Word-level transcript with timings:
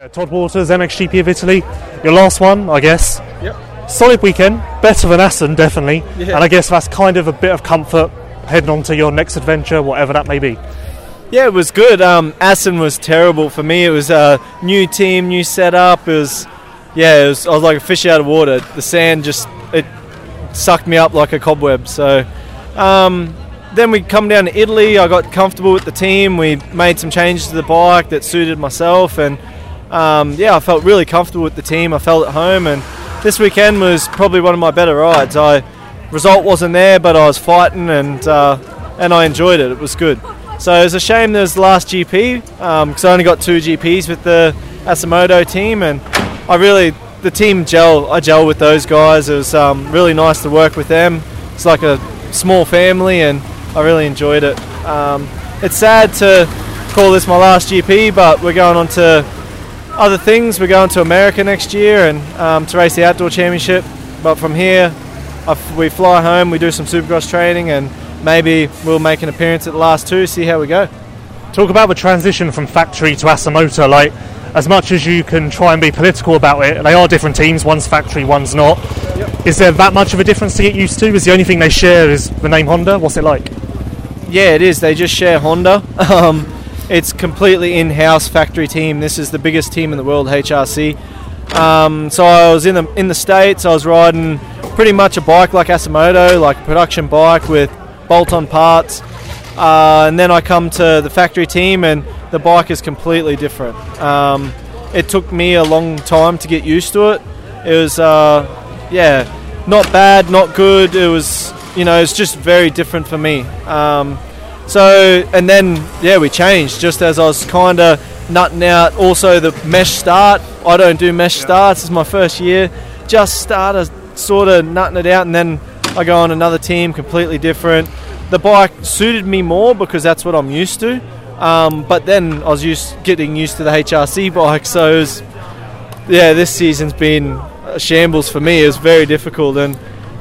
Uh, 0.00 0.06
Todd 0.06 0.30
Waters, 0.30 0.70
MXGP 0.70 1.18
of 1.18 1.26
Italy, 1.26 1.56
your 2.04 2.12
last 2.12 2.38
one, 2.38 2.70
I 2.70 2.78
guess. 2.78 3.18
Yep. 3.42 3.90
Solid 3.90 4.22
weekend, 4.22 4.58
better 4.80 5.08
than 5.08 5.18
Assen, 5.18 5.56
definitely. 5.56 6.04
Yeah. 6.16 6.36
And 6.36 6.44
I 6.44 6.46
guess 6.46 6.68
that's 6.68 6.86
kind 6.86 7.16
of 7.16 7.26
a 7.26 7.32
bit 7.32 7.50
of 7.50 7.64
comfort 7.64 8.08
heading 8.46 8.70
on 8.70 8.84
to 8.84 8.94
your 8.94 9.10
next 9.10 9.36
adventure, 9.36 9.82
whatever 9.82 10.12
that 10.12 10.28
may 10.28 10.38
be. 10.38 10.56
Yeah, 11.32 11.46
it 11.46 11.52
was 11.52 11.72
good. 11.72 12.00
Um, 12.00 12.32
Assen 12.40 12.78
was 12.78 12.96
terrible 12.96 13.50
for 13.50 13.64
me. 13.64 13.86
It 13.86 13.90
was 13.90 14.08
a 14.10 14.38
new 14.62 14.86
team, 14.86 15.26
new 15.26 15.42
setup. 15.42 16.06
It 16.06 16.12
was, 16.12 16.46
yeah, 16.94 17.24
it 17.24 17.28
was, 17.30 17.48
I 17.48 17.50
was 17.50 17.64
like 17.64 17.78
a 17.78 17.80
fish 17.80 18.06
out 18.06 18.20
of 18.20 18.26
water. 18.26 18.60
The 18.60 18.82
sand 18.82 19.24
just 19.24 19.48
it 19.72 19.84
sucked 20.52 20.86
me 20.86 20.96
up 20.96 21.12
like 21.12 21.32
a 21.32 21.40
cobweb. 21.40 21.88
So 21.88 22.24
um, 22.76 23.34
then 23.74 23.90
we 23.90 24.02
come 24.02 24.28
down 24.28 24.44
to 24.44 24.56
Italy. 24.56 24.96
I 24.96 25.08
got 25.08 25.32
comfortable 25.32 25.72
with 25.72 25.84
the 25.84 25.90
team. 25.90 26.36
We 26.36 26.54
made 26.72 27.00
some 27.00 27.10
changes 27.10 27.48
to 27.48 27.56
the 27.56 27.64
bike 27.64 28.10
that 28.10 28.22
suited 28.22 28.60
myself, 28.60 29.18
and 29.18 29.36
um, 29.90 30.34
yeah, 30.34 30.54
I 30.54 30.60
felt 30.60 30.84
really 30.84 31.04
comfortable 31.04 31.44
with 31.44 31.56
the 31.56 31.62
team. 31.62 31.92
I 31.92 31.98
felt 31.98 32.26
at 32.28 32.34
home, 32.34 32.66
and 32.66 32.82
this 33.22 33.38
weekend 33.38 33.80
was 33.80 34.08
probably 34.08 34.40
one 34.40 34.54
of 34.54 34.60
my 34.60 34.70
better 34.70 34.96
rides. 34.96 35.36
I 35.36 35.64
result 36.10 36.44
wasn't 36.44 36.74
there, 36.74 37.00
but 37.00 37.16
I 37.16 37.26
was 37.26 37.38
fighting, 37.38 37.88
and 37.88 38.26
uh, 38.26 38.58
and 38.98 39.14
I 39.14 39.24
enjoyed 39.24 39.60
it. 39.60 39.70
It 39.70 39.78
was 39.78 39.94
good. 39.94 40.20
So 40.58 40.74
it 40.74 40.84
was 40.84 40.94
a 40.94 41.00
shame 41.00 41.32
there's 41.32 41.54
the 41.54 41.60
last 41.60 41.88
GP 41.88 42.40
because 42.42 43.04
I 43.04 43.12
only 43.12 43.24
got 43.24 43.40
two 43.40 43.58
GPs 43.58 44.08
with 44.08 44.22
the 44.24 44.54
Assomotor 44.84 45.50
team, 45.50 45.82
and 45.82 46.00
I 46.50 46.56
really 46.56 46.92
the 47.22 47.30
team 47.30 47.64
gel. 47.64 48.10
I 48.10 48.20
gel 48.20 48.46
with 48.46 48.58
those 48.58 48.84
guys. 48.84 49.28
It 49.28 49.36
was 49.36 49.54
um, 49.54 49.90
really 49.90 50.14
nice 50.14 50.42
to 50.42 50.50
work 50.50 50.76
with 50.76 50.88
them. 50.88 51.22
It's 51.54 51.64
like 51.64 51.82
a 51.82 51.98
small 52.32 52.64
family, 52.64 53.22
and 53.22 53.40
I 53.74 53.82
really 53.82 54.06
enjoyed 54.06 54.44
it. 54.44 54.58
Um, 54.84 55.28
it's 55.62 55.76
sad 55.76 56.12
to 56.14 56.46
call 56.92 57.12
this 57.12 57.26
my 57.26 57.36
last 57.36 57.70
GP, 57.70 58.14
but 58.14 58.42
we're 58.42 58.52
going 58.52 58.76
on 58.76 58.88
to 58.88 59.24
other 59.98 60.16
things. 60.16 60.60
We're 60.60 60.68
going 60.68 60.88
to 60.90 61.00
America 61.00 61.42
next 61.44 61.74
year 61.74 62.08
and 62.08 62.18
um, 62.40 62.66
to 62.66 62.78
race 62.78 62.94
the 62.94 63.04
outdoor 63.04 63.30
championship. 63.30 63.84
But 64.22 64.36
from 64.36 64.54
here, 64.54 64.94
I 65.46 65.52
f- 65.52 65.76
we 65.76 65.88
fly 65.88 66.22
home. 66.22 66.50
We 66.50 66.58
do 66.58 66.70
some 66.70 66.86
supercross 66.86 67.28
training, 67.28 67.70
and 67.70 67.90
maybe 68.24 68.68
we'll 68.84 68.98
make 69.00 69.22
an 69.22 69.28
appearance 69.28 69.66
at 69.66 69.72
the 69.72 69.78
last 69.78 70.06
two. 70.06 70.26
See 70.26 70.44
how 70.44 70.60
we 70.60 70.66
go. 70.66 70.88
Talk 71.52 71.70
about 71.70 71.86
the 71.86 71.94
transition 71.94 72.52
from 72.52 72.66
factory 72.66 73.16
to 73.16 73.26
Assomotor. 73.26 73.88
Like, 73.88 74.12
as 74.54 74.68
much 74.68 74.92
as 74.92 75.04
you 75.04 75.24
can 75.24 75.50
try 75.50 75.72
and 75.72 75.82
be 75.82 75.90
political 75.90 76.36
about 76.36 76.60
it, 76.64 76.82
they 76.82 76.94
are 76.94 77.08
different 77.08 77.36
teams. 77.36 77.64
One's 77.64 77.86
factory, 77.86 78.24
one's 78.24 78.54
not. 78.54 78.78
Is 79.46 79.58
there 79.58 79.72
that 79.72 79.92
much 79.92 80.14
of 80.14 80.20
a 80.20 80.24
difference 80.24 80.56
to 80.56 80.62
get 80.62 80.74
used 80.74 80.98
to? 81.00 81.06
Is 81.06 81.24
the 81.24 81.32
only 81.32 81.44
thing 81.44 81.58
they 81.58 81.68
share 81.68 82.08
is 82.08 82.30
the 82.30 82.48
name 82.48 82.66
Honda? 82.66 82.98
What's 82.98 83.16
it 83.16 83.24
like? 83.24 83.48
Yeah, 84.28 84.54
it 84.54 84.62
is. 84.62 84.80
They 84.80 84.94
just 84.94 85.14
share 85.14 85.38
Honda. 85.38 85.82
Um, 85.98 86.46
it's 86.90 87.12
completely 87.12 87.74
in-house 87.74 88.28
factory 88.28 88.66
team. 88.66 89.00
This 89.00 89.18
is 89.18 89.30
the 89.30 89.38
biggest 89.38 89.72
team 89.72 89.92
in 89.92 89.98
the 89.98 90.04
world, 90.04 90.26
HRC. 90.26 90.96
Um, 91.54 92.10
so 92.10 92.24
I 92.24 92.52
was 92.52 92.66
in 92.66 92.74
the 92.74 92.86
in 92.94 93.08
the 93.08 93.14
states. 93.14 93.64
I 93.64 93.72
was 93.72 93.86
riding 93.86 94.38
pretty 94.74 94.92
much 94.92 95.16
a 95.16 95.20
bike 95.20 95.52
like 95.52 95.68
Assomotor, 95.68 96.40
like 96.40 96.56
a 96.56 96.64
production 96.64 97.08
bike 97.08 97.48
with 97.48 97.70
bolt-on 98.08 98.46
parts. 98.46 99.02
Uh, 99.56 100.06
and 100.06 100.18
then 100.18 100.30
I 100.30 100.40
come 100.40 100.70
to 100.70 101.00
the 101.02 101.10
factory 101.10 101.46
team, 101.46 101.84
and 101.84 102.04
the 102.30 102.38
bike 102.38 102.70
is 102.70 102.80
completely 102.80 103.34
different. 103.34 103.76
Um, 104.00 104.52
it 104.94 105.08
took 105.08 105.32
me 105.32 105.54
a 105.54 105.64
long 105.64 105.96
time 105.96 106.38
to 106.38 106.48
get 106.48 106.64
used 106.64 106.92
to 106.92 107.10
it. 107.10 107.22
It 107.66 107.74
was, 107.74 107.98
uh, 107.98 108.46
yeah, 108.90 109.26
not 109.66 109.90
bad, 109.92 110.30
not 110.30 110.54
good. 110.54 110.94
It 110.94 111.08
was, 111.08 111.52
you 111.76 111.84
know, 111.84 112.00
it's 112.00 112.12
just 112.12 112.36
very 112.36 112.70
different 112.70 113.08
for 113.08 113.18
me. 113.18 113.40
Um, 113.66 114.16
so, 114.68 115.28
and 115.32 115.48
then, 115.48 115.76
yeah, 116.02 116.18
we 116.18 116.28
changed 116.28 116.78
just 116.78 117.00
as 117.00 117.18
I 117.18 117.24
was 117.24 117.44
kind 117.46 117.80
of 117.80 118.30
nutting 118.30 118.62
out. 118.62 118.94
Also, 118.96 119.40
the 119.40 119.52
mesh 119.66 119.92
start. 119.92 120.42
I 120.66 120.76
don't 120.76 120.98
do 120.98 121.10
mesh 121.10 121.36
starts. 121.36 121.80
It's 121.80 121.90
my 121.90 122.04
first 122.04 122.38
year. 122.38 122.70
Just 123.06 123.40
started 123.40 123.90
sort 124.18 124.48
of 124.48 124.66
nutting 124.66 124.98
it 124.98 125.06
out, 125.06 125.24
and 125.24 125.34
then 125.34 125.58
I 125.96 126.04
go 126.04 126.18
on 126.18 126.30
another 126.30 126.58
team, 126.58 126.92
completely 126.92 127.38
different. 127.38 127.88
The 128.28 128.38
bike 128.38 128.72
suited 128.82 129.24
me 129.24 129.40
more 129.40 129.74
because 129.74 130.02
that's 130.02 130.22
what 130.22 130.34
I'm 130.34 130.50
used 130.50 130.80
to. 130.80 131.00
Um, 131.42 131.84
but 131.84 132.04
then 132.04 132.42
I 132.42 132.48
was 132.48 132.62
used 132.62 133.02
getting 133.04 133.36
used 133.36 133.56
to 133.56 133.64
the 133.64 133.70
HRC 133.70 134.34
bike, 134.34 134.66
so 134.66 134.92
it 134.92 134.98
was, 134.98 135.22
yeah, 136.08 136.34
this 136.34 136.54
season's 136.54 136.92
been 136.92 137.40
a 137.64 137.78
shambles 137.78 138.28
for 138.28 138.40
me. 138.40 138.64
It 138.64 138.66
was 138.66 138.76
very 138.76 139.06
difficult, 139.06 139.56
and 139.56 139.78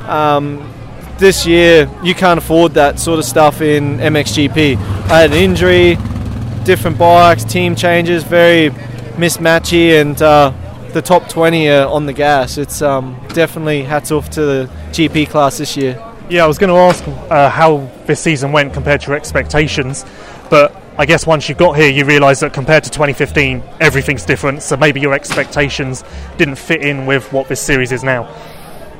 um, 0.07 0.73
this 1.17 1.45
year 1.45 1.89
you 2.03 2.13
can't 2.13 2.37
afford 2.37 2.73
that 2.73 2.99
sort 2.99 3.19
of 3.19 3.25
stuff 3.25 3.61
in 3.61 3.97
MXGP. 3.97 4.77
I 5.09 5.21
had 5.21 5.31
an 5.31 5.37
injury, 5.37 5.97
different 6.63 6.97
bikes, 6.97 7.43
team 7.43 7.75
changes, 7.75 8.23
very 8.23 8.69
mismatchy, 9.17 9.99
and 9.99 10.21
uh, 10.21 10.53
the 10.93 11.01
top 11.01 11.27
20 11.29 11.69
are 11.69 11.87
on 11.87 12.05
the 12.05 12.13
gas. 12.13 12.57
It's 12.57 12.81
um, 12.81 13.19
definitely 13.29 13.83
hats 13.83 14.11
off 14.11 14.29
to 14.31 14.41
the 14.41 14.69
GP 14.91 15.29
class 15.29 15.57
this 15.57 15.75
year. 15.75 16.03
Yeah, 16.29 16.43
I 16.43 16.47
was 16.47 16.57
going 16.57 16.69
to 16.69 16.75
ask 16.75 17.07
uh, 17.31 17.49
how 17.49 17.89
this 18.05 18.19
season 18.19 18.51
went 18.51 18.73
compared 18.73 19.01
to 19.01 19.07
your 19.07 19.15
expectations, 19.15 20.05
but 20.49 20.75
I 20.97 21.05
guess 21.05 21.27
once 21.27 21.47
you 21.47 21.55
got 21.55 21.77
here, 21.77 21.89
you 21.89 22.05
realise 22.05 22.39
that 22.39 22.53
compared 22.53 22.83
to 22.85 22.89
2015, 22.89 23.63
everything's 23.79 24.25
different. 24.25 24.63
So 24.63 24.75
maybe 24.75 24.99
your 24.99 25.13
expectations 25.13 26.03
didn't 26.37 26.55
fit 26.55 26.81
in 26.81 27.05
with 27.05 27.31
what 27.31 27.47
this 27.47 27.61
series 27.61 27.91
is 27.91 28.03
now. 28.03 28.27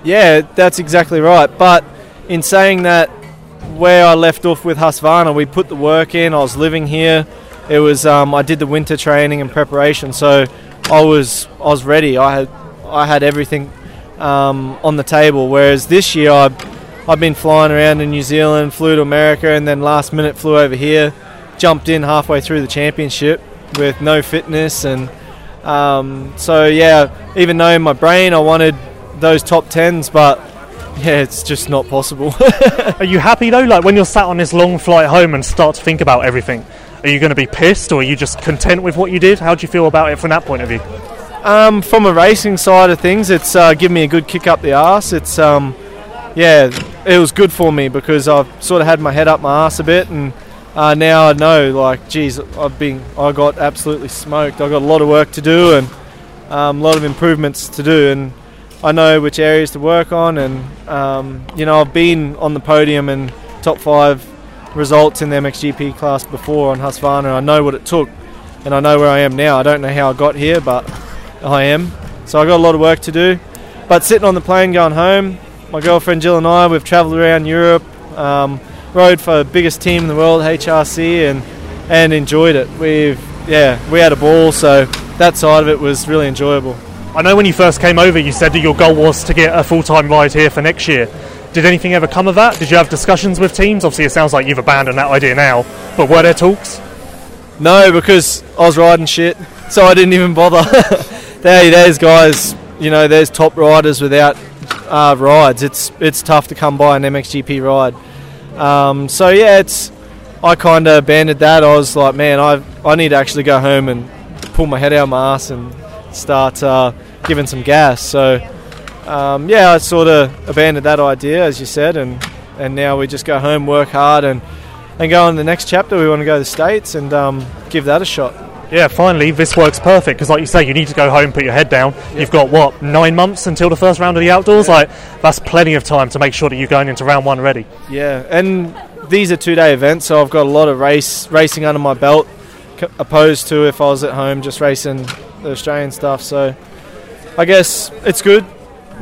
Yeah, 0.03 0.41
that's 0.41 0.79
exactly 0.79 1.19
right. 1.19 1.47
But 1.57 1.83
in 2.29 2.41
saying 2.41 2.83
that, 2.83 3.09
where 3.77 4.05
I 4.05 4.13
left 4.15 4.45
off 4.45 4.65
with 4.65 4.77
Husqvarna, 4.77 5.33
we 5.33 5.45
put 5.45 5.69
the 5.69 5.75
work 5.75 6.15
in. 6.15 6.33
I 6.33 6.39
was 6.39 6.55
living 6.55 6.87
here. 6.87 7.27
It 7.69 7.79
was 7.79 8.05
um, 8.05 8.33
I 8.33 8.41
did 8.41 8.59
the 8.59 8.67
winter 8.67 8.97
training 8.97 9.41
and 9.41 9.51
preparation, 9.51 10.13
so 10.13 10.45
I 10.85 11.01
was 11.01 11.47
I 11.59 11.65
was 11.65 11.83
ready. 11.83 12.17
I 12.17 12.39
had 12.39 12.49
I 12.85 13.05
had 13.05 13.23
everything 13.23 13.71
um, 14.17 14.79
on 14.83 14.95
the 14.95 15.03
table. 15.03 15.49
Whereas 15.49 15.87
this 15.87 16.15
year, 16.15 16.31
I 16.31 16.45
I've 17.07 17.19
been 17.19 17.35
flying 17.35 17.71
around 17.71 18.01
in 18.01 18.09
New 18.09 18.21
Zealand, 18.21 18.73
flew 18.73 18.95
to 18.95 19.01
America, 19.01 19.49
and 19.49 19.67
then 19.67 19.81
last 19.81 20.13
minute 20.13 20.37
flew 20.37 20.57
over 20.57 20.75
here. 20.75 21.13
Jumped 21.57 21.89
in 21.89 22.03
halfway 22.03 22.39
through 22.39 22.61
the 22.61 22.67
championship 22.67 23.41
with 23.77 23.99
no 23.99 24.21
fitness, 24.21 24.85
and 24.85 25.09
um, 25.63 26.33
so 26.37 26.67
yeah, 26.67 27.33
even 27.35 27.57
though 27.57 27.69
in 27.69 27.81
my 27.81 27.93
brain 27.93 28.33
I 28.33 28.39
wanted 28.39 28.75
those 29.19 29.43
top 29.43 29.69
tens, 29.69 30.09
but 30.09 30.39
yeah, 30.99 31.21
it's 31.21 31.43
just 31.43 31.69
not 31.69 31.87
possible. 31.87 32.33
Are 32.99 33.05
you 33.05 33.19
happy 33.19 33.49
though? 33.49 33.63
Like 33.63 33.83
when 33.83 33.95
you're 33.95 34.05
sat 34.05 34.25
on 34.25 34.37
this 34.37 34.53
long 34.53 34.77
flight 34.77 35.07
home 35.07 35.33
and 35.33 35.45
start 35.45 35.75
to 35.75 35.83
think 35.83 36.01
about 36.01 36.25
everything, 36.25 36.65
are 37.03 37.09
you 37.09 37.19
going 37.19 37.29
to 37.29 37.35
be 37.35 37.47
pissed 37.47 37.91
or 37.91 38.01
are 38.01 38.03
you 38.03 38.15
just 38.15 38.41
content 38.41 38.81
with 38.81 38.97
what 38.97 39.11
you 39.11 39.19
did? 39.19 39.39
How 39.39 39.55
do 39.55 39.61
you 39.61 39.67
feel 39.67 39.87
about 39.87 40.11
it 40.11 40.17
from 40.17 40.31
that 40.31 40.45
point 40.45 40.61
of 40.61 40.69
view? 40.69 40.79
Um, 41.43 41.81
from 41.81 42.05
a 42.05 42.13
racing 42.13 42.57
side 42.57 42.89
of 42.89 42.99
things, 42.99 43.29
it's 43.29 43.55
uh, 43.55 43.73
given 43.73 43.93
me 43.93 44.03
a 44.03 44.07
good 44.07 44.27
kick 44.27 44.47
up 44.47 44.61
the 44.61 44.73
arse. 44.73 45.13
It's 45.13 45.37
um, 45.39 45.75
yeah, 46.35 46.69
it 47.05 47.17
was 47.17 47.31
good 47.31 47.51
for 47.51 47.71
me 47.71 47.87
because 47.87 48.27
I've 48.27 48.47
sort 48.63 48.81
of 48.81 48.87
had 48.87 48.99
my 48.99 49.11
head 49.11 49.27
up 49.27 49.39
my 49.39 49.49
arse 49.49 49.79
a 49.79 49.83
bit, 49.83 50.09
and 50.09 50.33
uh, 50.75 50.93
now 50.95 51.29
I 51.29 51.33
know 51.33 51.71
like, 51.71 52.09
geez, 52.09 52.39
I've 52.39 52.77
been 52.77 53.01
I 53.17 53.31
got 53.31 53.57
absolutely 53.57 54.09
smoked. 54.09 54.59
I've 54.59 54.71
got 54.71 54.81
a 54.81 54.85
lot 54.85 55.01
of 55.01 55.07
work 55.07 55.31
to 55.31 55.41
do 55.41 55.77
and 55.77 55.87
um, 56.49 56.79
a 56.81 56.83
lot 56.83 56.97
of 56.97 57.03
improvements 57.03 57.69
to 57.69 57.83
do, 57.83 58.09
and 58.09 58.33
I 58.83 58.91
know 58.91 59.19
which 59.21 59.39
areas 59.39 59.71
to 59.71 59.79
work 59.79 60.11
on, 60.11 60.37
and 60.37 60.87
um, 60.87 61.45
you 61.55 61.65
know 61.65 61.81
I've 61.81 61.93
been 61.93 62.35
on 62.35 62.53
the 62.53 62.59
podium 62.59 63.09
and 63.09 63.33
top 63.63 63.79
five 63.79 64.23
results 64.75 65.23
in 65.23 65.31
the 65.31 65.37
MXGP 65.37 65.97
class 65.97 66.23
before 66.23 66.71
on 66.71 66.77
Husqvarna. 66.77 67.35
I 67.35 67.39
know 67.39 67.63
what 67.63 67.73
it 67.73 67.85
took, 67.85 68.07
and 68.65 68.75
I 68.75 68.79
know 68.79 68.99
where 68.99 69.09
I 69.09 69.19
am 69.19 69.35
now. 69.35 69.57
I 69.57 69.63
don't 69.63 69.81
know 69.81 69.91
how 69.91 70.11
I 70.11 70.13
got 70.13 70.35
here, 70.35 70.61
but 70.61 70.87
I 71.41 71.63
am. 71.63 71.91
So 72.25 72.39
I 72.39 72.45
got 72.45 72.57
a 72.57 72.63
lot 72.63 72.75
of 72.75 72.81
work 72.81 72.99
to 73.01 73.11
do. 73.11 73.39
But 73.87 74.03
sitting 74.03 74.25
on 74.25 74.35
the 74.35 74.41
plane 74.41 74.73
going 74.73 74.93
home, 74.93 75.39
my 75.71 75.81
girlfriend 75.81 76.21
Jill 76.21 76.37
and 76.37 76.45
I, 76.45 76.67
we've 76.67 76.83
travelled 76.83 77.15
around 77.15 77.47
Europe, 77.47 77.83
um, 78.15 78.59
rode 78.93 79.19
for 79.19 79.43
the 79.43 79.49
biggest 79.49 79.81
team 79.81 80.03
in 80.03 80.07
the 80.07 80.15
world, 80.15 80.43
HRC, 80.43 81.31
and 81.31 81.41
and 81.89 82.13
enjoyed 82.13 82.55
it. 82.55 82.69
We've 82.77 83.19
yeah, 83.49 83.79
we 83.91 83.99
had 83.99 84.11
a 84.11 84.17
ball. 84.17 84.51
So 84.51 84.85
that 85.17 85.35
side 85.35 85.63
of 85.63 85.69
it 85.69 85.79
was 85.79 86.07
really 86.07 86.27
enjoyable. 86.27 86.77
I 87.17 87.23
know 87.23 87.35
when 87.35 87.47
you 87.47 87.53
first 87.53 87.81
came 87.81 87.97
over, 87.97 88.19
you 88.19 88.31
said 88.31 88.53
that 88.53 88.59
your 88.59 88.75
goal 88.75 88.93
was 88.93 89.23
to 89.23 89.33
get 89.33 89.57
a 89.57 89.63
full 89.63 89.81
time 89.81 90.07
ride 90.07 90.31
here 90.31 90.51
for 90.51 90.61
next 90.61 90.87
year. 90.87 91.09
Did 91.51 91.65
anything 91.65 91.95
ever 91.95 92.07
come 92.07 92.27
of 92.27 92.35
that? 92.35 92.59
Did 92.59 92.69
you 92.69 92.77
have 92.77 92.89
discussions 92.89 93.39
with 93.39 93.55
teams? 93.55 93.83
Obviously, 93.83 94.05
it 94.05 94.11
sounds 94.11 94.33
like 94.33 94.45
you've 94.45 94.59
abandoned 94.59 94.99
that 94.99 95.09
idea 95.09 95.33
now, 95.33 95.63
but 95.97 96.11
were 96.11 96.21
there 96.21 96.35
talks? 96.35 96.79
No, 97.59 97.91
because 97.91 98.43
I 98.55 98.67
was 98.67 98.77
riding 98.77 99.07
shit, 99.07 99.35
so 99.67 99.81
I 99.85 99.95
didn't 99.95 100.13
even 100.13 100.35
bother. 100.35 100.61
there, 101.41 101.71
there's 101.71 101.97
guys, 101.97 102.55
you 102.79 102.91
know, 102.91 103.07
there's 103.07 103.31
top 103.31 103.57
riders 103.57 103.99
without 103.99 104.37
uh, 104.85 105.15
rides. 105.17 105.63
It's 105.63 105.91
it's 105.99 106.21
tough 106.21 106.49
to 106.49 106.55
come 106.55 106.77
by 106.77 106.97
an 106.97 107.01
MXGP 107.01 107.63
ride. 107.63 107.95
Um, 108.59 109.09
so 109.09 109.29
yeah, 109.29 109.57
it's 109.57 109.91
I 110.43 110.53
kind 110.53 110.87
of 110.87 110.99
abandoned 110.99 111.39
that. 111.39 111.63
I 111.63 111.75
was 111.75 111.95
like, 111.95 112.13
man, 112.13 112.39
I 112.39 112.61
I 112.85 112.93
need 112.93 113.09
to 113.09 113.15
actually 113.15 113.41
go 113.41 113.59
home 113.59 113.89
and 113.89 114.07
pull 114.53 114.67
my 114.67 114.77
head 114.77 114.93
out 114.93 115.05
of 115.05 115.09
my 115.09 115.33
ass 115.33 115.49
and 115.49 115.73
start 116.13 116.61
uh, 116.61 116.91
giving 117.27 117.47
some 117.47 117.61
gas. 117.61 118.01
So 118.01 118.39
um, 119.05 119.49
yeah, 119.49 119.71
I 119.71 119.77
sort 119.77 120.07
of 120.07 120.49
abandoned 120.49 120.85
that 120.85 120.99
idea, 120.99 121.43
as 121.43 121.59
you 121.59 121.65
said, 121.65 121.97
and 121.97 122.23
and 122.57 122.75
now 122.75 122.97
we 122.97 123.07
just 123.07 123.25
go 123.25 123.39
home, 123.39 123.67
work 123.67 123.89
hard, 123.89 124.23
and 124.23 124.41
and 124.99 125.09
go 125.09 125.23
on 125.25 125.35
the 125.35 125.43
next 125.43 125.67
chapter. 125.67 125.97
We 125.97 126.09
want 126.09 126.21
to 126.21 126.25
go 126.25 126.35
to 126.35 126.39
the 126.39 126.45
states 126.45 126.95
and 126.95 127.13
um, 127.13 127.45
give 127.69 127.85
that 127.85 128.01
a 128.01 128.05
shot. 128.05 128.33
Yeah, 128.69 128.89
finally, 128.89 129.31
this 129.31 129.55
works 129.55 129.79
perfect 129.79 130.17
because, 130.17 130.29
like 130.29 130.41
you 130.41 130.45
say, 130.45 130.67
you 130.67 130.73
need 130.73 130.89
to 130.89 130.93
go 130.93 131.09
home, 131.09 131.31
put 131.31 131.45
your 131.45 131.53
head 131.53 131.69
down. 131.69 131.93
You've 132.15 132.31
got 132.31 132.49
what 132.49 132.81
nine 132.81 133.15
months 133.15 133.47
until 133.47 133.69
the 133.69 133.77
first 133.77 133.99
round 134.01 134.17
of 134.17 134.21
the 134.21 134.31
outdoors. 134.31 134.67
Like 134.67 134.89
that's 135.21 135.39
plenty 135.39 135.75
of 135.75 135.85
time 135.85 136.09
to 136.09 136.19
make 136.19 136.33
sure 136.33 136.49
that 136.49 136.55
you're 136.57 136.67
going 136.67 136.89
into 136.89 137.05
round 137.05 137.25
one 137.25 137.39
ready. 137.39 137.65
Yeah, 137.89 138.25
and 138.29 138.75
these 139.09 139.31
are 139.31 139.37
two 139.37 139.55
day 139.55 139.73
events, 139.73 140.05
so 140.05 140.21
I've 140.21 140.29
got 140.29 140.45
a 140.45 140.49
lot 140.49 140.67
of 140.67 140.79
race 140.79 141.31
racing 141.31 141.63
under 141.63 141.79
my 141.79 141.93
belt, 141.93 142.27
c- 142.77 142.87
opposed 142.99 143.47
to 143.49 143.67
if 143.67 143.79
I 143.79 143.85
was 143.85 144.03
at 144.03 144.13
home 144.13 144.41
just 144.41 144.59
racing 144.59 145.03
the 145.43 145.51
Australian 145.51 145.91
stuff. 145.91 146.21
So 146.21 146.53
I 147.39 147.45
guess 147.45 147.91
it's 148.03 148.23
good. 148.23 148.43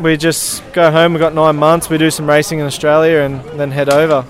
We 0.02 0.18
just 0.18 0.62
go 0.74 0.92
home. 0.92 1.14
We've 1.14 1.22
got 1.22 1.34
nine 1.34 1.56
months. 1.56 1.90
We 1.90 1.98
do 1.98 2.12
some 2.12 2.28
racing 2.28 2.60
in 2.60 2.66
Australia 2.66 3.20
and 3.20 3.42
then 3.58 3.72
head 3.72 3.88
over. 3.88 4.26